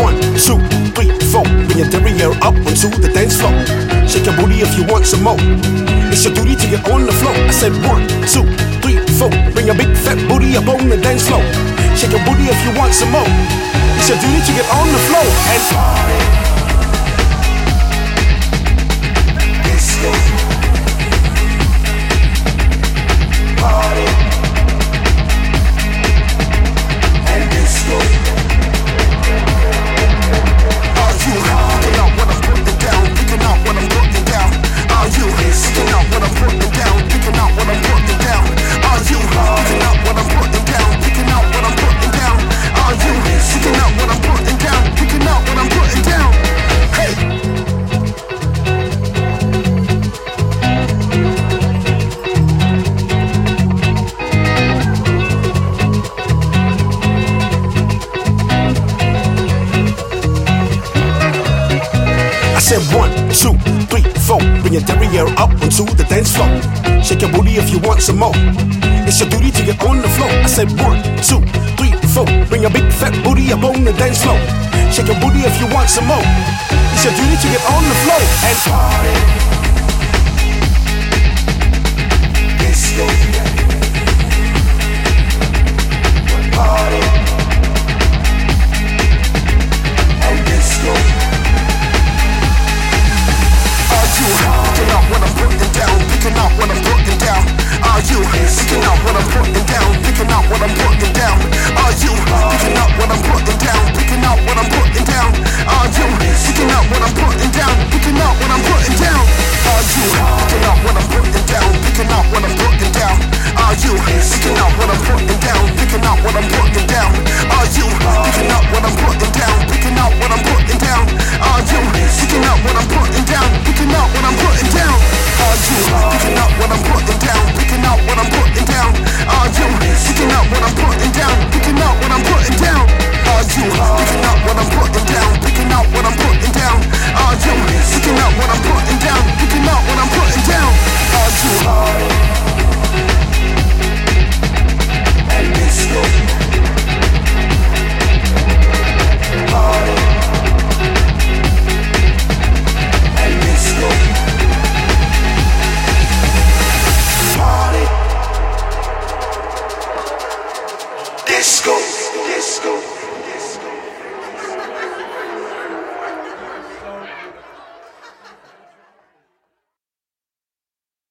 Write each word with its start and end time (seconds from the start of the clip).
One, 0.00 0.18
two, 0.40 0.58
three, 0.96 1.10
four. 1.30 1.44
Bring 1.66 1.78
your 1.78 1.88
derriere 1.88 2.34
up 2.42 2.56
onto 2.66 2.88
the 2.88 3.10
dance 3.12 3.36
floor. 3.36 3.52
Shake 4.08 4.26
your 4.26 4.36
booty 4.36 4.60
if 4.60 4.76
you 4.76 4.84
want 4.84 5.06
some 5.06 5.22
more. 5.22 5.38
It's 6.10 6.24
your 6.24 6.34
duty 6.34 6.56
to 6.56 6.66
get 6.66 6.88
on 6.90 7.06
the 7.06 7.12
floor. 7.12 7.34
I 7.34 7.50
said 7.50 7.72
one, 7.86 8.08
two, 8.26 8.44
three, 8.82 8.98
four. 9.18 9.30
Bring 9.52 9.66
your 9.66 9.76
big 9.76 9.94
fat 9.96 10.18
booty 10.28 10.56
up 10.56 10.66
on 10.68 10.88
the 10.88 10.96
dance 10.96 11.26
floor. 11.28 11.42
Shake 11.94 12.10
your 12.10 12.24
booty 12.24 12.50
if 12.50 12.58
you 12.64 12.72
want 12.78 12.94
some 12.94 13.10
more. 13.12 13.28
It's 13.98 14.08
your 14.08 14.18
duty 14.18 14.40
to 14.46 14.52
get 14.52 14.66
on 14.74 14.86
the 14.90 15.00
floor 15.06 15.26
and 15.52 15.62
party. 15.70 16.53
Said 62.80 62.96
one, 62.96 63.10
two, 63.30 63.54
three, 63.86 64.02
four. 64.26 64.38
Bring 64.62 64.74
your 64.74 64.82
derriere 64.82 65.28
up 65.38 65.50
onto 65.62 65.84
the 65.94 66.04
dance 66.08 66.34
floor. 66.34 66.48
Shake 67.02 67.22
your 67.22 67.30
booty 67.30 67.56
if 67.56 67.70
you 67.70 67.78
want 67.78 68.02
some 68.02 68.18
more. 68.18 68.32
It's 69.06 69.20
your 69.20 69.28
duty 69.28 69.50
to 69.52 69.62
get 69.64 69.80
on 69.84 70.02
the 70.02 70.08
floor. 70.08 70.28
I 70.28 70.46
said 70.46 70.70
one, 70.82 70.98
two, 71.22 71.40
three, 71.78 71.92
four. 72.10 72.26
Bring 72.48 72.62
your 72.62 72.72
big 72.72 72.90
fat 72.92 73.14
booty 73.22 73.52
up 73.52 73.62
on 73.62 73.84
the 73.84 73.92
dance 73.92 74.22
floor. 74.22 74.38
Shake 74.90 75.06
your 75.06 75.20
booty 75.20 75.46
if 75.46 75.60
you 75.60 75.72
want 75.72 75.88
some 75.88 76.06
more. 76.06 76.24
It's 76.94 77.04
your 77.04 77.14
duty 77.14 77.36
to 77.36 77.48
get 77.48 77.62
on 77.70 77.82
the 77.86 77.96
floor 78.02 78.20
and 78.42 78.58
party. 78.66 79.53
disco, 161.64 162.12
disco. 162.26 163.13